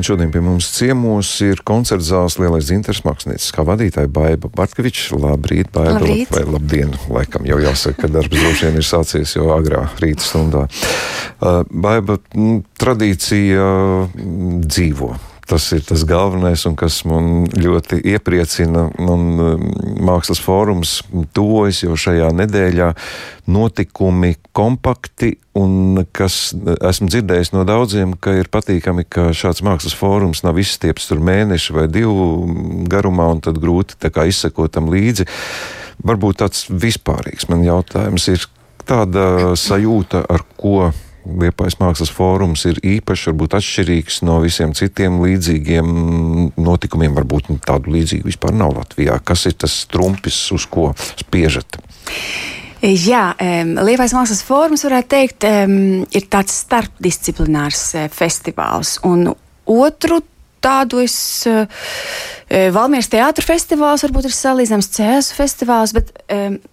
Un 0.00 0.04
šodien 0.04 0.30
pie 0.32 0.40
mums 0.40 0.64
ciemos 0.72 1.28
ir 1.44 1.58
koncerta 1.68 2.06
zāles 2.06 2.38
lielais 2.40 2.64
dzintars 2.64 3.02
mākslinieks, 3.04 3.50
kā 3.52 3.66
vadītāja 3.68 4.08
Baiba 4.08 4.48
Bartkevičs. 4.56 5.10
Labrīt, 5.12 5.68
Baiba. 5.74 5.98
Labrīt. 5.98 6.32
Vai 6.32 6.46
labdien, 6.48 6.94
laikam 7.12 7.44
jau 7.44 7.58
jāsaka, 7.60 8.06
ka 8.06 8.08
darbs 8.14 8.32
droši 8.32 8.70
vien 8.70 8.80
ir 8.80 8.86
sācies 8.88 9.36
jau 9.36 9.50
agrā 9.52 9.82
rīta 10.00 10.24
stundā. 10.24 10.62
Uh, 11.36 11.66
Baiba, 11.68 12.16
m, 12.32 12.62
tradīcija 12.80 13.66
dzīvo. 14.64 15.12
Tas 15.50 15.64
ir 15.74 15.82
tas 15.82 16.04
galvenais, 16.06 16.62
un 16.68 16.76
kas 16.78 17.00
man 17.10 17.48
ļoti 17.50 17.96
iepriecina. 18.12 18.84
Un, 19.02 19.24
um, 19.42 19.64
mākslas 20.06 20.38
fórums 20.38 21.00
tuvojas 21.34 21.80
jau 21.82 21.96
šajā 21.98 22.28
nedēļā. 22.38 22.92
Notikumi 23.50 24.36
kompakti, 24.54 25.32
un 25.58 26.04
kas 26.14 26.52
esmu 26.54 27.10
dzirdējis 27.10 27.50
no 27.56 27.64
daudziem, 27.66 28.14
ka 28.14 28.36
ir 28.38 28.52
patīkami, 28.52 29.08
ka 29.10 29.32
šāds 29.34 29.64
mākslas 29.66 29.96
fórums 29.98 30.44
nav 30.46 30.60
izstieps 30.62 31.10
tur 31.10 31.18
mēnešu 31.26 31.80
vai 31.80 31.88
divu 31.90 32.30
garumā, 32.90 33.26
un 33.34 33.42
tad 33.42 33.58
grūti 33.58 33.98
izsekot 34.06 34.78
tam 34.78 34.86
līdzi. 34.94 35.26
Varbūt 36.06 36.44
tāds 36.44 36.68
vispārīgs 36.70 37.50
man 37.50 37.66
jautājums 37.66 38.30
ir 38.30 38.46
tāda 38.86 39.56
sajūta, 39.58 40.22
ar 40.30 40.46
ko 40.56 40.92
Liepais 41.20 41.76
mākslas 41.76 42.08
fórums 42.14 42.62
ir 42.68 42.78
īpašs, 42.80 43.26
varbūt 43.28 43.56
atšķirīgs 43.58 44.22
no 44.24 44.38
visiem 44.40 44.72
citiem 44.76 45.18
līdzīgiem 45.20 45.90
notikumiem. 46.56 47.16
Varbūt 47.18 47.50
tādu 47.66 47.92
līdzīgu 47.92 48.30
vispār 48.30 48.56
nav 48.56 48.72
Latvijā. 48.78 49.18
Kas 49.24 49.44
ir 49.50 49.58
tas 49.60 49.74
trumpis, 49.90 50.38
uz 50.56 50.64
ko 50.70 50.90
spiežat? 51.20 51.80
Jā, 52.80 53.34
Liepais 53.84 54.14
mākslas 54.16 54.40
fórums, 54.46 54.86
varētu 54.88 55.12
teikt, 55.12 55.44
ir 56.16 56.28
tāds 56.32 56.56
starpdisciplinārs 56.64 57.82
uh, 57.98 58.06
festivāls. 58.08 58.96
Un 59.04 59.28
otru 59.68 60.22
tādu 60.64 61.04
es. 61.04 61.16
Uh, 61.48 61.66
Valmieras 62.50 63.06
teātris 63.06 63.46
festivāls 63.46 64.02
varbūt 64.02 64.26
ir 64.26 64.32
salīdzināms 64.34 64.88
CS 64.90 65.28
festivāls, 65.36 65.92
bet, 65.94 66.08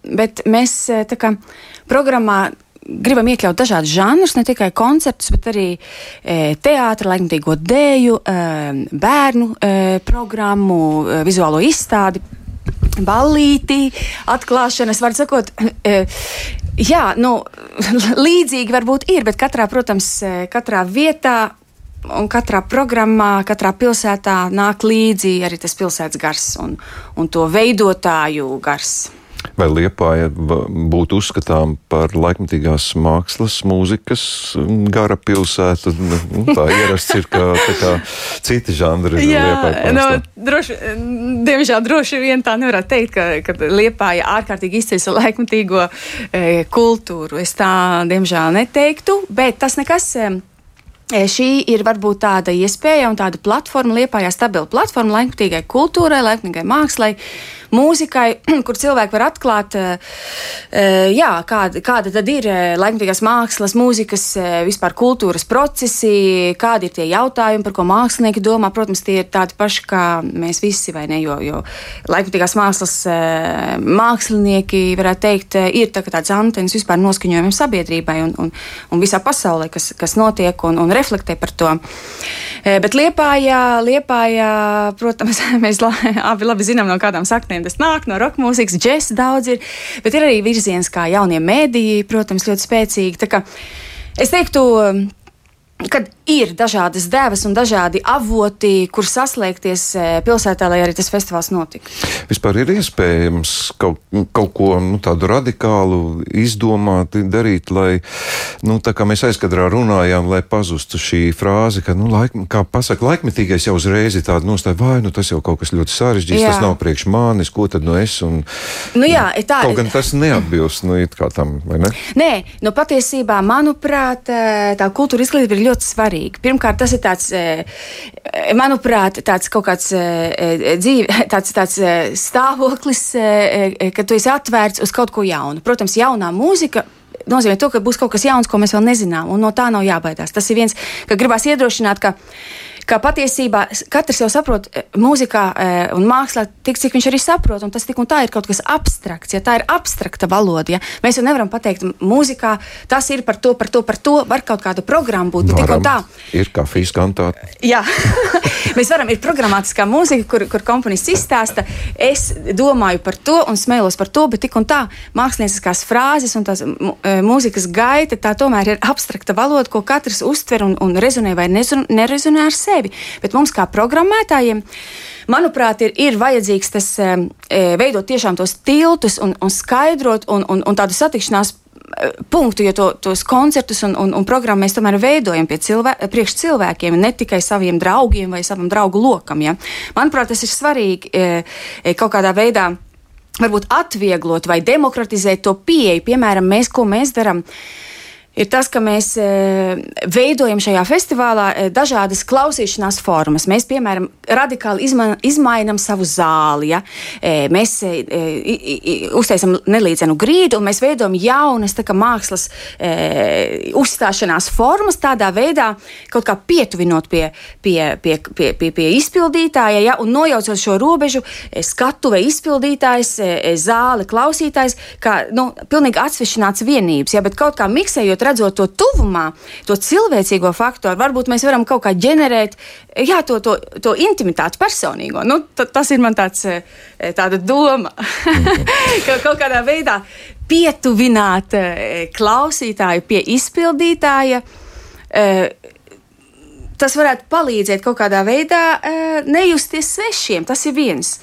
bet 0.02 0.40
mēs 0.50 0.72
tā 1.06 1.14
kā 1.14 1.30
programmā 1.86 2.48
gribam 2.88 3.28
iekļaut 3.28 3.58
dažādus 3.58 3.92
žanrus, 3.92 4.34
ne 4.38 4.44
tikai 4.48 4.70
koncertus, 4.76 5.30
bet 5.34 5.50
arī 5.52 5.68
e, 5.76 6.56
teātris, 6.56 7.10
laikmatīgo 7.12 7.58
dēļu, 7.60 8.18
e, 8.22 8.36
bērnu 9.04 9.50
e, 9.54 9.72
programmu, 10.08 10.80
e, 11.04 11.20
vizuālo 11.28 11.60
izstādi. 11.64 12.22
Ballīti, 12.98 13.92
atklāšanas, 14.28 15.00
var 15.00 15.14
sakot, 15.16 15.52
e, 15.86 16.02
jā, 16.80 17.04
nu, 17.20 17.38
līdzīgi 18.26 18.74
varbūt 18.74 19.08
ir, 19.12 19.24
bet 19.28 19.38
katrā, 19.40 19.68
protams, 19.70 20.10
e, 20.26 20.34
katrā 20.52 20.82
vietā 20.88 21.38
un 22.18 22.28
katrā 22.30 22.62
programmā, 22.62 23.42
katrā 23.46 23.72
pilsētā 23.76 24.48
nāk 24.54 24.86
līdzi 24.86 25.38
arī 25.46 25.58
tas 25.60 25.74
pilsētas 25.78 26.20
gars 26.20 26.50
un, 26.62 26.76
un 27.18 27.30
to 27.32 27.46
veidotāju 27.50 28.58
gars. 28.64 29.08
Vai 29.58 29.66
Liepāja 29.72 30.28
būtu 30.30 31.18
uzskatām 31.18 31.74
par 31.90 32.12
laikmatīgās 32.14 32.92
mākslas, 32.98 33.58
mūzikas 33.66 34.22
gara 34.94 35.16
pilsētu? 35.18 35.92
Nu, 35.98 36.44
tā 36.46 36.68
ierasts 36.70 37.16
ir, 37.18 37.26
ka 37.30 37.56
kā, 37.80 37.94
citi 38.46 38.76
žanri 38.78 39.18
ir 39.18 39.32
Liepāja. 39.32 39.94
No, 39.96 40.06
droši, 40.48 40.78
diemžēl 41.48 41.82
droši 41.84 42.22
vien 42.22 42.44
tā 42.46 42.54
nevarētu 42.60 42.92
teikt, 42.94 43.16
ka, 43.16 43.26
ka 43.46 43.72
Liepāja 43.72 44.28
ārkārtīgi 44.38 44.82
izceļas 44.82 45.10
laikmatīgo 45.18 45.88
e, 45.88 46.44
kultūru. 46.70 47.42
Es 47.42 47.56
tā 47.58 47.72
diemžēl 48.06 48.54
neteiktu, 48.60 49.24
bet 49.34 49.58
tas 49.64 49.74
nekas. 49.80 50.12
E, 50.14 50.30
Šī 51.08 51.62
ir 51.72 51.80
varbūt 51.88 52.18
tāda 52.20 52.52
iespēja 52.52 53.08
un 53.08 53.14
tāda 53.16 53.38
platforma, 53.40 53.94
liepājā 53.96 54.28
stabila 54.28 54.68
platforma 54.68 55.14
laikmatīgai 55.14 55.62
kultūrai, 55.64 56.18
laikmatīgai 56.20 56.66
mākslai, 56.68 57.14
mūzikai, 57.74 58.28
kur 58.66 58.78
cilvēki 58.78 59.14
var 59.14 59.24
atklāt, 59.28 59.76
jā, 61.14 61.30
kāda, 61.48 61.82
kāda 61.84 62.12
tad 62.14 62.30
ir 62.32 62.48
laikmatīgās 62.80 63.22
mākslas, 63.26 63.76
mūzikas, 63.78 64.26
vispār 64.68 64.96
kultūras 64.98 65.46
procesi, 65.48 66.54
kādi 66.60 66.88
ir 66.88 66.96
tie 66.96 67.08
jautājumi, 67.10 67.64
par 67.66 67.76
ko 67.76 67.86
mākslinieki 67.88 68.42
domā. 68.44 68.72
Protams, 68.74 69.02
tie 69.06 69.20
ir 69.22 69.30
tādi 69.32 69.56
paši 69.58 69.84
kā 69.88 70.04
mēs 70.24 70.62
visi, 70.64 70.94
vai 70.96 71.06
ne? 71.10 71.20
Jo, 71.22 71.38
jo 71.44 71.62
laikmatīgās 72.08 72.56
mākslas 72.58 72.96
mākslinieki, 73.82 74.82
varētu 74.98 75.24
teikt, 75.24 75.58
ir 75.78 75.92
tā, 75.94 76.04
tāds 76.06 76.32
antenas 76.34 76.76
vispār 76.76 77.00
noskaņojumiem 77.02 77.54
sabiedrībai 77.54 78.20
un, 78.26 78.34
un, 78.44 78.52
un 78.92 79.02
visā 79.02 79.20
pasaulē, 79.24 79.70
kas, 79.72 79.92
kas 79.98 80.16
notiek 80.20 80.68
un, 80.68 80.80
un 80.82 80.94
reflektē 80.94 81.38
par 81.40 81.52
to. 81.52 81.74
Bet 82.64 82.94
Liepājā, 82.98 83.62
Liepājā 83.84 84.48
protams, 84.98 85.40
mēs 85.64 85.80
abi 86.30 86.48
labi 86.48 86.66
zinām, 86.66 86.88
no 86.88 86.98
kādām 87.00 87.26
saknēm 87.28 87.57
tas 87.66 87.78
nāk, 87.80 88.08
no 88.10 88.18
roka 88.20 88.42
mūzikas, 88.42 88.78
džesa 88.80 89.16
daudz 89.18 89.52
ir, 89.54 89.62
bet 90.04 90.14
ir 90.14 90.26
arī 90.26 90.42
virziens 90.46 90.90
kā 90.92 91.06
jaunie 91.12 91.40
mēdīji, 91.42 92.06
protams, 92.10 92.46
ļoti 92.48 92.66
spēcīgi. 92.66 93.32
Es 94.18 94.34
teiktu, 94.34 94.62
kad 95.92 96.08
ir 96.28 96.52
dažādas 96.56 97.08
devas 97.10 97.44
un 97.48 97.54
dažādi 97.56 98.02
avoti, 98.04 98.86
kur 98.92 99.06
saslēgties 99.08 99.84
e, 99.96 100.06
pilsētā, 100.26 100.68
lai 100.68 100.82
arī 100.84 100.94
tas 100.96 101.08
festivāls 101.10 101.48
notiktu. 101.54 101.88
Vispār 102.28 102.60
ir 102.62 102.72
iespējams 102.76 103.54
kaut, 103.80 104.02
kaut 104.36 104.52
ko 104.56 104.74
nu, 104.84 105.00
tādu 105.02 105.30
radikālu 105.30 106.00
izdomāt, 106.28 107.16
darīt, 107.32 107.72
lai, 107.72 108.02
nu, 108.66 108.76
tā 108.84 108.92
kā 108.96 109.06
mēs 109.08 109.24
aizkadrā 109.30 109.70
runājām, 109.72 110.28
lai 110.28 110.42
pazustu 110.44 111.00
šī 111.00 111.22
frāze, 111.36 111.82
ka, 111.86 111.96
nu, 111.98 112.10
laik, 112.12 112.36
kā 112.52 112.62
pasaka, 112.68 113.06
laikmetīgais 113.08 113.70
jau 113.70 113.78
uzreiz 113.78 114.18
ir 114.18 114.26
tāda 114.28 114.46
nostāja, 114.48 114.76
vai, 114.78 114.98
nu, 115.04 115.14
tas 115.14 115.32
jau 115.32 115.40
kaut 115.44 115.62
kas 115.62 115.72
ļoti 115.72 115.94
sarežģīts, 115.94 116.44
jā. 116.44 116.52
tas 116.52 116.62
nav 116.64 116.76
priekš 116.80 117.06
manis, 117.08 117.52
ko 117.54 117.70
tad 117.72 117.86
no 117.86 117.96
nu 117.96 118.02
es, 118.02 118.18
un, 118.26 118.42
nu, 118.98 119.08
jā, 119.08 119.30
tā, 119.48 119.62
kaut 119.64 119.78
gan 119.80 119.88
tas 119.92 120.12
neatbilst, 120.12 120.84
nu, 120.84 120.98
it 121.00 121.16
kā 121.16 121.30
tam, 121.32 121.56
vai 121.64 121.80
ne? 121.80 121.92
Nē, 122.20 122.32
nu, 122.66 122.74
patiesībā, 122.76 123.40
manuprāt, 123.44 124.28
e, 124.28 124.76
tā 124.78 124.90
kultūra 124.92 125.24
izglītība 125.24 125.56
ir 125.56 125.64
ļoti 125.70 125.88
svarīga. 125.88 126.17
Pirmkārt, 126.42 126.78
tas 126.82 126.94
ir 126.96 127.02
tāds, 127.04 127.30
e, 127.32 127.64
e, 127.64 128.54
manuprāt, 128.58 129.22
tāds 129.26 129.50
kaut 129.52 129.66
kāds 129.68 129.90
e, 129.96 130.76
dzīve, 130.80 131.08
tāds, 131.32 131.54
tāds 131.56 131.78
stāvoklis, 132.20 133.02
ka 133.94 134.06
tu 134.06 134.18
esi 134.18 134.32
atvērts 134.32 134.84
uz 134.84 134.94
kaut 134.94 135.14
ko 135.14 135.26
jaunu. 135.26 135.64
Protams, 135.64 135.98
jaunā 135.98 136.32
mūzika 136.34 136.84
nozīmē 137.28 137.58
to, 137.60 137.70
ka 137.72 137.82
būs 137.84 137.98
kaut 138.00 138.12
kas 138.14 138.24
jauns, 138.28 138.48
ko 138.48 138.60
mēs 138.60 138.74
vēl 138.76 138.86
nezinām, 138.86 139.28
un 139.32 139.42
no 139.42 139.52
tā 139.56 139.68
nav 139.74 139.84
jābaidās. 139.86 140.32
Tas 140.34 140.48
ir 140.50 140.60
viens, 140.62 140.76
ka 141.08 141.18
gribās 141.18 141.46
iedrošināt, 141.48 142.00
ka 142.02 142.14
ka 142.88 142.98
patiesībā 143.02 143.66
katrs 143.92 144.22
jau 144.22 144.28
saprot 144.32 144.68
e, 144.72 144.84
mūzikā 144.98 145.42
e, 145.52 145.66
un 145.96 146.06
mākslā 146.08 146.46
tik, 146.64 146.78
cik 146.80 146.94
viņš 146.96 147.08
arī 147.10 147.20
saprot, 147.20 147.64
un 147.64 147.72
tas 147.74 147.84
tik 147.84 147.98
un 148.00 148.08
tā 148.08 148.22
ir 148.24 148.32
kaut 148.32 148.48
kas 148.48 148.62
abstrakts, 148.64 149.34
ja 149.36 149.42
tā 149.44 149.58
ir 149.58 149.64
abstrakta 149.68 150.28
valoda. 150.30 150.76
Ja? 150.76 150.80
Mēs 151.04 151.18
jau 151.20 151.24
nevaram 151.26 151.50
pateikt, 151.52 151.84
mūzikā 152.00 152.54
tas 152.88 153.10
ir 153.12 153.24
par 153.26 153.40
to, 153.42 153.52
par 153.58 153.70
to, 153.72 153.82
par 153.86 154.00
to, 154.00 154.14
var 154.28 154.44
kaut 154.46 154.64
kāda 154.64 154.84
programma 154.86 155.32
būt, 155.34 155.50
bet 155.50 155.60
tik 155.60 155.74
un 155.76 155.84
tā. 155.84 155.96
Ir 156.36 156.52
kafijas 156.54 156.94
kantāte. 156.96 157.50
Jā, 157.64 157.82
mēs 158.78 158.92
varam, 158.94 159.12
ir 159.12 159.20
programmatiskā 159.24 159.84
mūzika, 159.88 160.24
kur, 160.30 160.46
kur 160.48 160.64
komponists 160.72 161.12
izstāsta, 161.12 161.66
es 161.94 162.30
domāju 162.56 163.02
par 163.04 163.20
to 163.20 163.36
un 163.50 163.60
smēlos 163.60 164.00
par 164.00 164.08
to, 164.12 164.26
bet 164.32 164.46
tik 164.46 164.56
un 164.60 164.68
tā 164.68 164.84
mākslinieckās 165.18 165.84
frāzes 165.88 166.36
un 166.40 166.48
tās 166.48 166.64
e, 166.64 167.18
mūzikas 167.24 167.68
gaita, 167.74 168.16
tā 168.16 168.32
tomēr 168.38 168.74
ir 168.74 168.82
abstrakta 168.88 169.36
valoda, 169.36 169.68
ko 169.68 169.84
katrs 169.84 170.22
uztver 170.24 170.64
un, 170.64 170.76
un 170.84 170.96
rezonē 170.96 171.34
vai 171.36 171.48
nerezonē 171.52 172.46
ar 172.48 172.54
sevi 172.54 172.77
sevi, 172.78 172.94
bet 173.22 173.36
mums 173.36 173.52
kā 173.54 173.66
programmētājiem. 173.70 174.62
Manuprāt, 175.28 175.82
ir, 175.84 175.94
ir 176.00 176.18
vajadzīgs 176.18 176.72
tas 176.72 176.86
e, 176.98 177.14
veidot 177.78 178.06
tiešām 178.08 178.38
tos 178.38 178.56
tiltus 178.64 179.18
un, 179.20 179.34
un 179.40 179.52
skaidrot 179.52 180.28
un, 180.32 180.44
un, 180.48 180.62
un 180.64 180.78
tādu 180.78 180.96
satikšanās 180.96 181.52
e, 181.52 182.10
punktu, 182.32 182.64
jo 182.64 182.72
to, 182.72 182.88
tos 183.10 183.24
koncertus 183.28 183.82
un, 183.84 183.96
un, 184.00 184.14
un 184.16 184.24
programmu 184.24 184.64
mēs 184.64 184.78
tomēr 184.78 184.96
veidojam 185.02 185.48
cilvē, 185.48 185.98
priekš 186.08 186.36
cilvēkiem, 186.44 186.96
ne 186.96 187.12
tikai 187.12 187.42
saviem 187.44 187.80
draugiem 187.80 188.32
vai 188.32 188.40
savam 188.46 188.70
draugu 188.72 189.02
lokam. 189.02 189.42
Ja? 189.44 189.56
Manuprāt, 189.98 190.32
tas 190.32 190.44
ir 190.46 190.52
svarīgi 190.52 191.12
e, 191.12 191.26
kaut 191.94 192.14
kādā 192.16 192.32
veidā. 192.36 192.70
Varbūt 193.38 193.68
atvieglot 193.70 194.48
vai 194.50 194.56
demokratizēt 194.66 195.44
to 195.44 195.52
pieeju. 195.62 196.02
Piemēram, 196.08 196.48
mēs, 196.50 196.72
ko 196.74 196.82
mēs 196.88 197.12
darām, 197.14 197.44
ir 198.38 198.48
tas, 198.50 198.68
ka 198.70 198.80
mēs 198.82 199.12
e, 199.18 199.26
veidojam 200.14 200.60
šajā 200.62 200.84
festivālā 200.88 201.46
e, 201.50 201.66
dažādas 201.74 202.22
klausīšanās 202.28 203.00
formas. 203.02 203.48
Mēs, 203.50 203.66
piemēram, 203.68 204.08
radikāli 204.28 204.86
izma 204.86 205.08
izmainām 205.26 205.80
savu 205.82 206.06
zāli. 206.08 206.70
Ja? 206.72 206.82
E, 207.20 207.48
mēs 207.52 207.78
uztaisām 209.18 209.56
nelīdzenu 209.70 210.16
grīdu, 210.18 210.58
un 210.58 210.68
mēs 210.68 210.82
veidojam 210.84 211.16
jaunas 211.18 211.76
kā, 211.78 211.94
mākslas 211.96 212.48
uzstāšanās 213.78 214.48
formas, 214.52 214.98
tādā 215.00 215.28
veidā 215.34 215.70
kaut 216.12 216.26
kā 216.26 216.34
pietuvinot 216.48 217.08
pie, 217.10 217.28
pie, 217.62 217.96
pie, 218.02 218.18
pie, 218.36 218.50
pie, 218.58 218.70
pie 218.74 218.88
izpildītāja, 218.98 219.82
ja? 219.84 219.96
un 220.02 220.12
nojaucot 220.14 220.58
šo 220.58 220.76
robežu 220.80 221.22
skatuve 221.64 222.20
izpildītājs, 222.26 223.14
zāle 223.62 224.06
klausītājs, 224.08 224.76
kā 225.02 225.20
nu, 225.34 225.50
pilnīgi 225.70 226.02
atsvešināts 226.02 226.66
vienības, 226.68 227.16
ja? 227.16 227.24
bet 227.24 227.38
kaut 227.38 227.58
kā 227.58 227.68
miksējot 227.72 228.27
redzot 228.28 228.56
to 228.58 228.68
tuvumā, 228.70 229.26
to 229.68 229.76
cilvēcīgo 229.88 230.52
faktoru, 230.56 230.98
varbūt 231.00 231.30
mēs 231.32 231.46
varam 231.48 231.66
kaut 231.68 231.84
kā 231.86 231.94
ģenerēt 231.96 232.56
jā, 233.08 233.22
to, 233.26 233.40
to, 233.44 233.56
to 233.84 233.94
intimitāti 233.98 234.60
personīgo. 234.60 235.24
Nu, 235.26 235.42
tas 235.56 235.92
ir 235.94 236.02
man 236.04 236.16
tāds, 236.18 236.46
tāda 237.18 237.40
doma, 237.40 237.92
ka 239.06 239.18
kaut 239.24 239.40
kādā 239.40 239.64
veidā 239.66 240.00
pietuvināt 240.48 241.56
klausītāju 242.16 243.04
pie 243.08 243.24
izpildītāja 243.34 244.42
tas 246.78 246.96
varētu 246.98 247.28
palīdzēt 247.32 247.84
kaut 247.84 247.98
kādā 248.00 248.24
veidā 248.26 248.62
nejusties 249.26 249.94
svešiem. 249.96 250.46
Tas 250.48 250.64
ir 250.68 250.76
viens. 250.76 251.16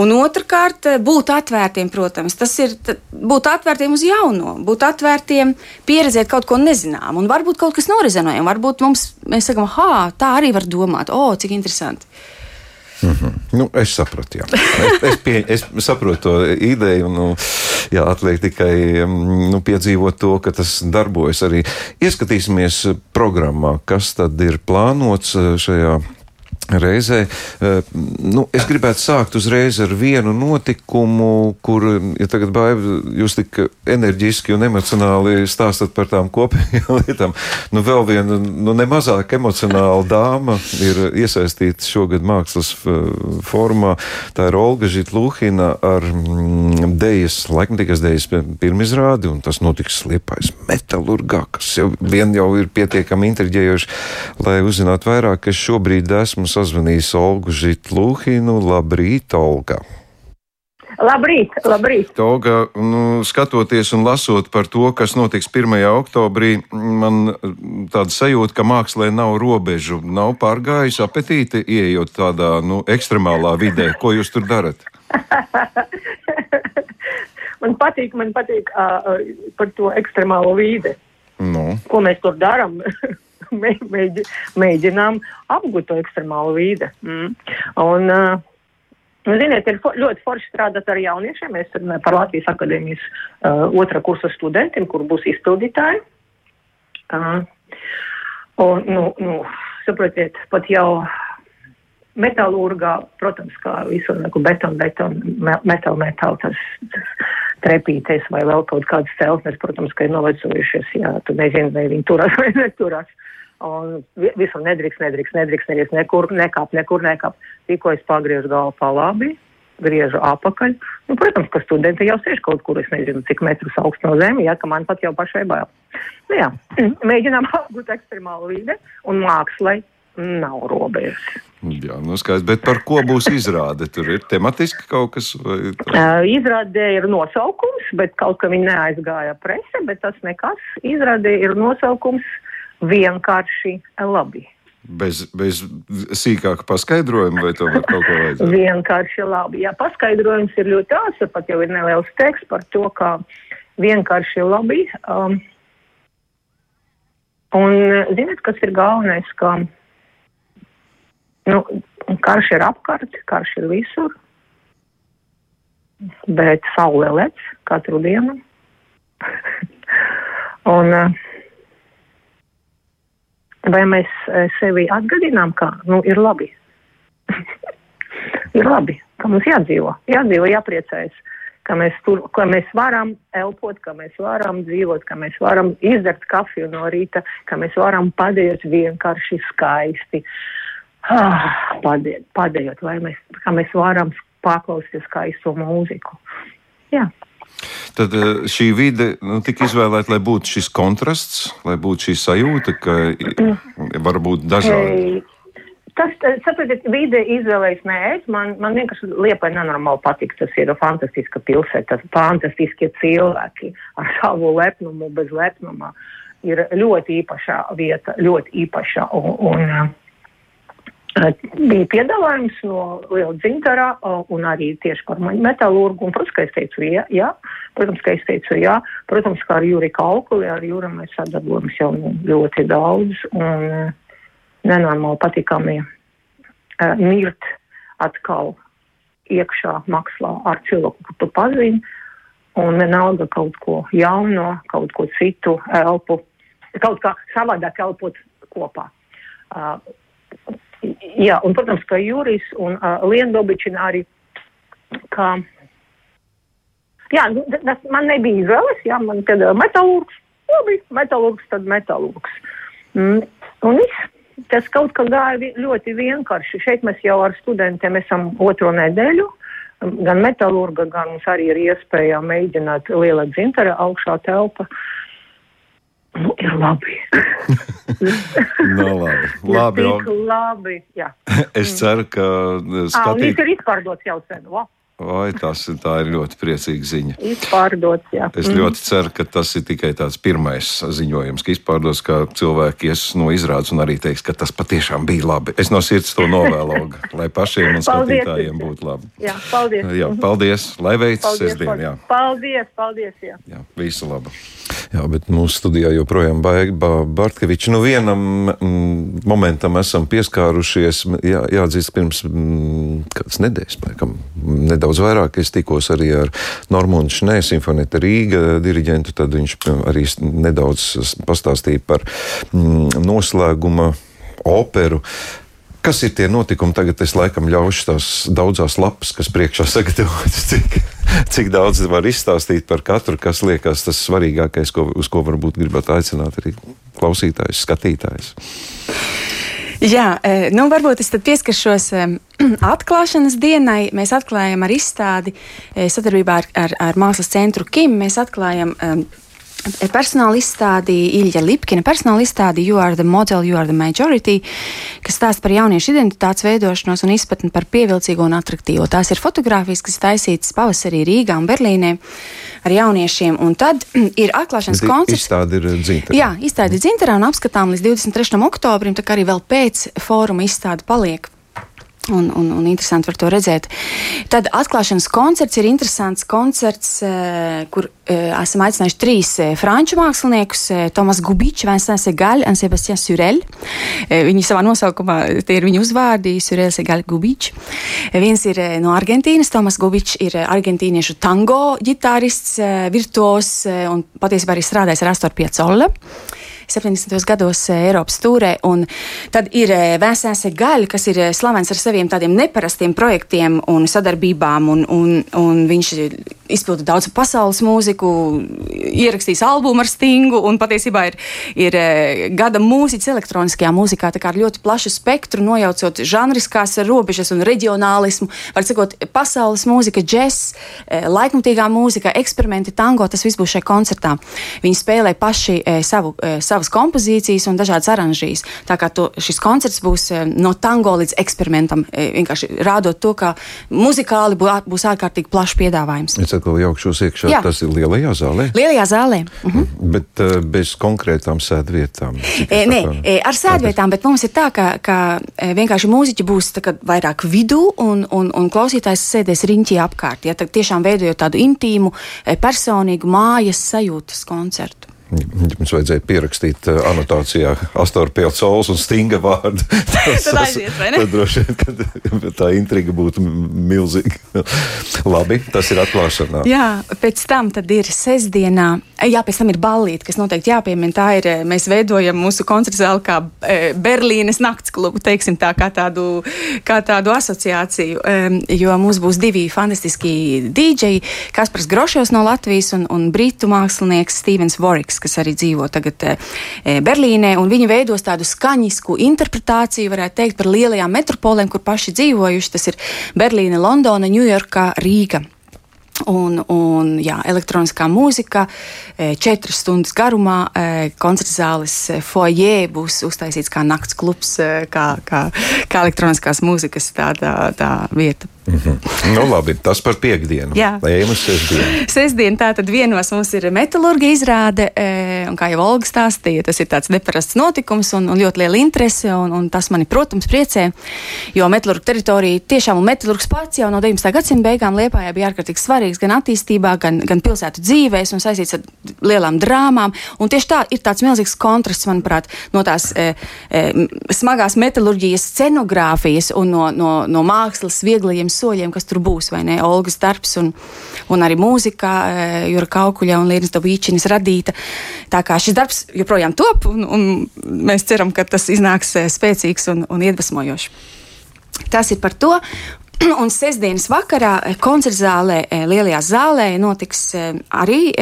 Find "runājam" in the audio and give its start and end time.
91.74-92.02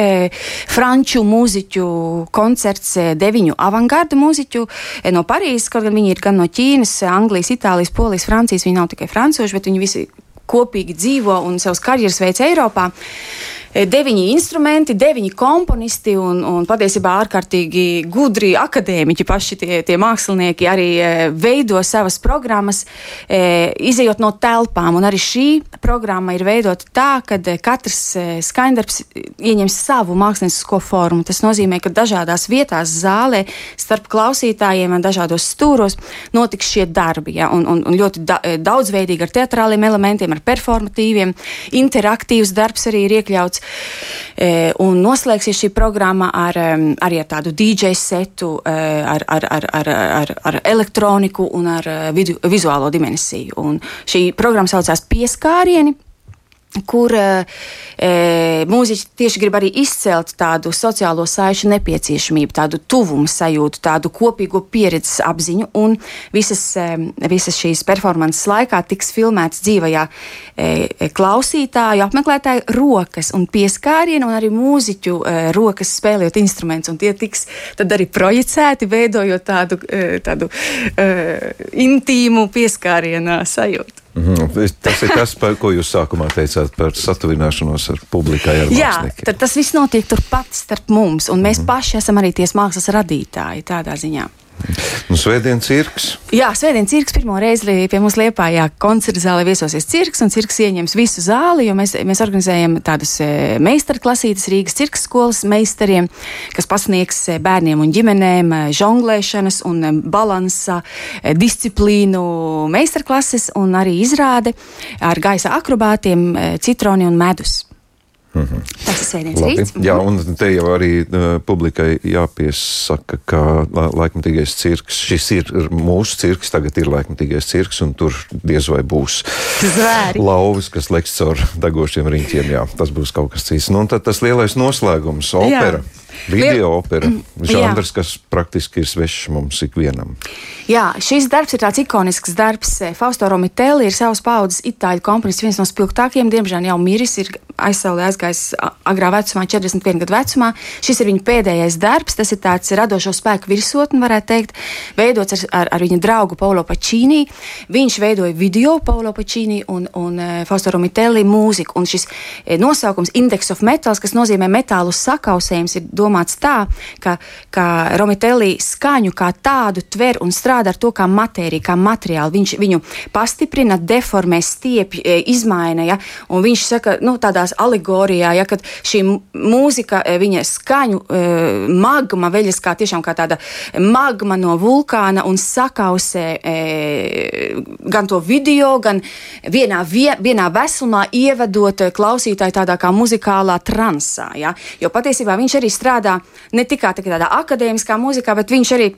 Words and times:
franču 0.71 1.23
mūziķu 1.27 1.87
koncerts, 2.35 2.93
deviņu 3.19 3.57
avangarda 3.59 4.15
mūziķu 4.15 4.63
no 5.11 5.25
Parīzes. 5.27 5.67
Kaut 5.73 5.83
gan 5.87 5.99
viņi 5.99 6.15
ir 6.15 6.23
gan 6.23 6.39
no 6.39 6.47
Ķīnas, 6.47 6.95
Anglijas, 7.11 7.51
Itālijas, 7.51 7.91
Polijas, 7.95 8.27
Francijas. 8.29 8.63
Viņi 8.67 8.79
nav 8.79 8.87
tikai 8.93 9.11
francūži, 9.11 9.57
bet 9.57 9.67
viņi 9.67 9.83
visi 9.83 10.05
kopīgi 10.49 10.95
dzīvo 10.97 11.39
un 11.47 11.59
savus 11.61 11.81
karjeras 11.83 12.21
veids 12.21 12.43
Eiropā. 12.45 12.89
Deviņi 13.75 14.29
instrumenti, 14.31 14.95
deviņi 14.95 15.31
komponisti 15.35 16.13
un, 16.15 16.39
un 16.47 16.67
patiesībā 16.67 17.11
ārkārtīgi 17.25 18.05
gudri 18.11 18.53
akadēmiķi 18.55 19.25
paši 19.27 19.57
tie, 19.59 19.79
tie 19.87 19.97
mākslinieki 19.99 20.69
arī 20.71 20.87
veido 21.35 21.81
savas 21.83 22.15
programmas, 22.23 22.85
izējot 23.27 24.21
no 24.23 24.31
telpām. 24.39 24.95
Un 24.95 25.07
arī 25.07 25.19
šī 25.19 25.47
programma 25.83 26.37
ir 26.37 26.45
veidota 26.47 26.87
tā, 26.95 27.09
ka 27.27 27.39
katrs 27.63 27.99
skaņdarbs 28.47 29.01
ieņem 29.43 29.71
savu 29.71 30.15
māksliniecisko 30.19 30.79
formu. 30.79 31.25
Tas 31.27 31.43
nozīmē, 31.43 31.81
ka 31.83 31.91
dažādās 31.91 32.47
vietās 32.51 32.93
zālē 33.03 33.43
starp 33.75 34.07
klausītājiem 34.11 34.95
un 34.95 35.03
dažādos 35.03 35.49
stūros 35.51 35.99
notiks 36.35 36.71
šie 36.71 36.87
darbi. 36.87 37.35
Ja, 37.41 37.51
un, 37.51 37.67
un, 37.67 37.83
un 37.83 37.99
ļoti 37.99 38.23
da, 38.23 38.39
daudzveidīgi 38.55 39.27
ar 39.27 39.35
teatrāliem 39.41 39.83
elementiem, 39.89 40.31
ar 40.31 40.43
performatīviem, 40.45 41.35
interaktīvs 41.75 42.55
darbs 42.55 42.87
arī 42.91 43.05
ir 43.09 43.19
iekļauts. 43.19 43.64
E, 44.35 44.73
un 44.83 44.99
noslēgsies 44.99 45.61
šī 45.63 45.69
programma 45.71 46.27
ar, 46.35 46.57
arī 47.07 47.21
ar 47.21 47.29
tādu 47.29 47.53
DJ 47.55 47.93
setu, 47.95 48.57
e, 48.59 48.73
ar, 49.15 49.23
ar, 49.31 49.47
ar, 49.57 49.69
ar, 49.79 49.91
ar, 49.95 50.33
ar 50.51 50.59
elektroniku 50.63 51.47
un 51.55 51.69
ar 51.71 51.87
vidu, 52.15 52.35
vizuālo 52.51 52.91
dimensiju. 52.91 53.55
Un 53.63 53.79
šī 54.05 54.27
programma 54.35 54.71
saucās 54.71 55.05
Pieskārieni 55.07 55.95
kur 56.83 57.13
e, 57.15 57.45
mūziķi 58.69 59.07
tieši 59.21 59.41
grib 59.41 59.55
arī 59.57 59.71
izcelt 59.81 60.33
tādu 60.39 60.73
sociālo 60.75 61.25
saišu 61.29 61.69
nepieciešamību, 61.71 62.55
tādu 62.55 62.79
tuvumu 62.79 63.29
sajūtu, 63.31 63.81
tādu 63.85 64.11
kopīgo 64.13 64.61
pieredzes 64.71 65.21
apziņu. 65.25 65.69
Un 65.79 65.95
visas, 66.35 66.61
e, 66.79 66.87
visas 67.31 67.57
šīs 67.61 67.85
performances 67.87 68.45
laikā 68.51 68.81
tiks 68.89 69.13
filmēts 69.15 69.63
dzīvajā 69.65 70.05
e, 70.07 71.09
klausītāju, 71.15 72.05
apmeklētāju 72.09 72.65
rokas 72.75 73.31
un 73.37 73.47
pieskārienu, 73.51 74.29
un 74.29 74.37
arī 74.37 74.51
mūziķu 74.53 75.17
e, 75.21 75.35
rokas 75.55 75.95
spēlējot 75.99 76.39
instrumentus. 76.41 76.97
Tie 76.99 77.13
tiks 77.17 77.45
arī 77.85 78.07
projicēti, 78.11 78.89
veidojot 78.89 79.45
tādu, 79.45 79.79
e, 79.89 80.19
tādu 80.25 80.49
e, 80.49 81.53
intīmu 81.85 82.49
pieskārienu 82.53 83.41
sajūtu. 83.47 84.04
-hmm. 84.15 84.69
Tas 84.81 85.03
ir 85.03 85.09
tas, 85.15 85.35
par 85.35 85.55
ko 85.55 85.71
jūs 85.71 85.91
sākumā 85.91 86.27
teicāt 86.33 86.75
par 86.77 86.91
satuvināšanos 86.95 87.89
ar 87.89 87.99
publikai. 88.11 88.61
Ar 88.61 88.71
Jā, 88.71 88.93
tad 89.25 89.37
tas 89.37 89.55
viss 89.55 89.73
notiek 89.73 90.07
turpat 90.07 90.47
starp 90.51 90.89
mums, 90.89 91.29
un 91.29 91.41
mēs 91.41 91.59
-hmm. 91.59 91.65
paši 91.65 91.97
esam 91.97 92.17
arī 92.17 92.33
tie 92.33 92.45
mākslas 92.45 92.87
radītāji 92.89 93.63
tādā 93.63 93.95
ziņā. 93.95 94.27
Nu, 95.05 95.17
Svētdienas 95.19 95.67
cirks. 95.67 96.05
Jā, 96.33 96.47
Svētdienas 96.57 96.89
cirks 96.89 97.13
pirmo 97.15 97.35
reizi 97.41 97.85
pie 97.91 97.99
mums 98.01 98.17
liepā, 98.17 98.47
jā, 98.53 98.65
koncerta 98.81 99.21
zālē 99.21 99.43
viesosies 99.47 99.85
cirks, 99.89 100.23
un 100.25 100.31
cirks 100.33 100.57
ieņems 100.65 100.95
visu 100.97 101.21
zāli, 101.25 101.67
jo 101.67 101.75
mēs, 101.77 101.93
mēs 102.07 102.23
organizējam 102.25 102.79
tādus 102.85 103.13
e, 103.23 103.27
meistarklasītes 103.63 104.47
Rīgas 104.51 104.77
cirks 104.79 105.05
skolas 105.05 105.43
meistariem, 105.47 106.09
kas 106.55 106.69
pasniegs 106.71 107.21
e, 107.29 107.37
bērniem 107.43 107.83
un 107.85 107.93
ģimenēm 107.95 108.55
e, 108.55 108.63
žonglēšanas 108.79 109.61
un 109.69 110.01
balansa 110.09 110.81
disciplīnu 111.37 112.25
meistarklases 112.73 113.51
un 113.59 113.77
arī 113.77 113.99
izrāde 114.01 114.55
ar 115.05 115.21
gaisa 115.21 115.53
akrobātiem, 115.59 116.27
citroni 116.63 117.05
un 117.05 117.19
medus. 117.19 117.64
Mm 118.35 118.43
-hmm. 118.43 118.61
Tas 118.85 118.99
ir 118.99 119.07
sēdiens 119.07 119.41
rīts. 119.41 119.71
Jā, 119.79 119.95
mhm. 119.95 120.07
un 120.07 120.35
te 120.35 120.49
jau 120.51 120.65
arī 120.75 120.91
uh, 121.07 121.39
publikai 121.45 121.99
jāpiesaka, 122.03 123.17
ka 123.25 123.41
laikmatīgais 123.71 124.55
cirks, 124.59 124.99
šis 125.07 125.31
ir 125.31 125.51
mūsu 125.71 126.19
cirks, 126.19 126.51
tagad 126.51 126.77
ir 126.77 126.91
laikmatīgais 126.91 127.47
cirks, 127.47 127.81
un 127.81 127.93
tur 127.93 128.13
diez 128.43 128.67
vai 128.67 128.83
būs 128.83 129.23
Zvēri. 129.61 130.19
lauvas, 130.19 130.69
kas 130.69 130.91
leks 130.91 131.15
caur 131.17 131.39
degošiem 131.55 132.07
riņķiem. 132.07 132.51
Jā, 132.51 132.67
tas 132.77 132.91
būs 132.91 133.13
kaut 133.15 133.31
kas 133.31 133.47
cits. 133.47 133.69
Nu, 133.69 133.79
un 133.79 133.87
tad 133.87 134.03
tas 134.03 134.21
lielais 134.21 134.55
noslēgums- 134.55 135.33
opera. 135.45 135.79
Jā. 135.79 135.94
Video 136.27 136.71
opera, 136.79 137.09
žanrs, 137.41 137.91
kas 137.95 138.15
praktiski 138.17 138.81
ir 138.81 138.89
svešs 138.89 139.29
mums 139.33 139.61
ikvienam. 139.65 140.15
Jā, 140.65 140.87
šis 140.97 141.27
darbs 141.29 141.53
ir 141.53 141.61
tāds 141.61 141.81
ikonisks 141.83 142.33
darbs. 142.37 142.79
Fausto 142.97 143.29
Romitelli 143.29 143.85
ir 143.85 143.93
savas 143.93 144.23
paudzes 144.25 144.63
itāļu 144.65 145.03
komponists, 145.05 145.45
viens 145.45 145.59
no 145.61 145.67
spilgtākajiem, 145.69 146.31
diemžēl 146.33 146.65
jau 146.71 146.77
miris, 146.81 147.17
ir 147.21 147.29
aizsaulē 147.55 148.09
aizgājis 148.09 148.55
agrā 148.87 149.11
vecumā, 149.13 149.45
41 149.47 150.01
gadu 150.01 150.15
vecumā. 150.15 150.51
Šis 150.83 151.01
ir 151.01 151.09
viņa 151.11 151.23
pēdējais 151.27 151.77
darbs, 151.81 152.17
tas 152.17 152.33
ir 152.33 152.41
tāds 152.43 152.73
radošo 152.75 153.13
spēku 153.15 153.51
virsotni, 153.51 154.01
varētu 154.03 154.29
teikt, 154.31 154.55
veidots 154.97 155.37
ar, 155.37 155.45
ar, 155.61 155.71
ar 155.77 155.85
viņa 155.85 155.99
draugu 156.03 156.37
Paulo 156.39 156.65
Pačīnī. 156.67 157.23
Viņš 157.71 157.99
veidoja 158.01 158.35
video 158.35 158.77
Paulo 158.85 159.13
Pačīnī 159.15 159.61
un, 159.71 159.87
un 160.01 160.19
Fausto 160.49 160.73
Romitelli 160.75 161.23
mūziku, 161.27 161.77
un 161.79 161.87
šis 161.89 162.07
nosaukums 162.61 163.13
Index 163.15 163.53
of 163.53 163.63
Metals, 163.65 164.01
kas 164.03 164.15
nozīmē 164.17 164.49
metālu 164.51 164.93
sakausējums, 164.95 165.77
ir 165.79 165.87
domāts 166.05 166.37
tā, 166.41 166.65
ka, 167.03 167.17
ka 167.53 167.97
Romitelli 167.99 168.55
skaņu 168.61 169.13
kā 169.15 169.31
tādu 169.33 169.83
tver 169.89 170.19
un 170.23 170.31
strādā 170.33 170.73
ar 170.73 170.79
to 170.79 170.91
kā 170.95 171.07
matēriju, 171.09 171.63
kā 171.65 171.75
materiālu. 171.79 172.33
Viņš 172.35 172.55
viņu 172.61 172.81
pastiprina, 173.15 173.77
deformē, 173.77 174.41
stiepj, 174.43 175.01
e, 175.01 175.17
izmaina. 175.31 175.85
Ja? 175.87 175.97
Un 176.29 176.43
viņš 176.45 176.65
saka, 176.65 176.97
nu, 177.05 177.17
tādās 177.21 177.55
alegorijā, 177.61 178.33
ja, 178.37 178.45
kad 178.49 178.63
šī 178.85 179.03
mūzika, 179.33 180.03
e, 180.05 180.17
viņa 180.21 180.45
skaņu 180.47 181.01
e, 181.01 181.23
magma 181.69 182.31
veļas 182.33 182.61
kā 182.63 182.75
tiešām 182.77 183.03
kā 183.05 183.15
tāda 183.17 183.39
magma 183.79 184.37
no 184.39 184.57
vulkāna 184.59 185.25
un 185.25 185.37
sakausē 185.39 186.25
gan 187.85 188.07
to 188.07 188.19
video, 188.19 188.75
gan 188.79 189.01
vienā, 189.51 189.81
vienā 190.19 190.47
veselumā 190.53 191.05
ievedot 191.15 191.85
klausītāju 191.95 192.55
tādā 192.55 192.77
kā 192.79 192.91
muzikālā 192.95 193.57
transā. 193.65 194.29
Ja? 194.39 194.53
Jo 194.81 194.91
patiesībā 194.93 195.37
viņš 195.39 195.57
arī 195.59 195.71
strādā 195.71 195.94
strādā 195.95 196.19
ne 196.53 196.65
tikai 196.65 196.93
tādā 196.97 197.29
akadēmiskā 197.31 197.97
mūzikā, 197.97 198.35
bet 198.35 198.51
viņš 198.51 198.71
arī 198.75 198.93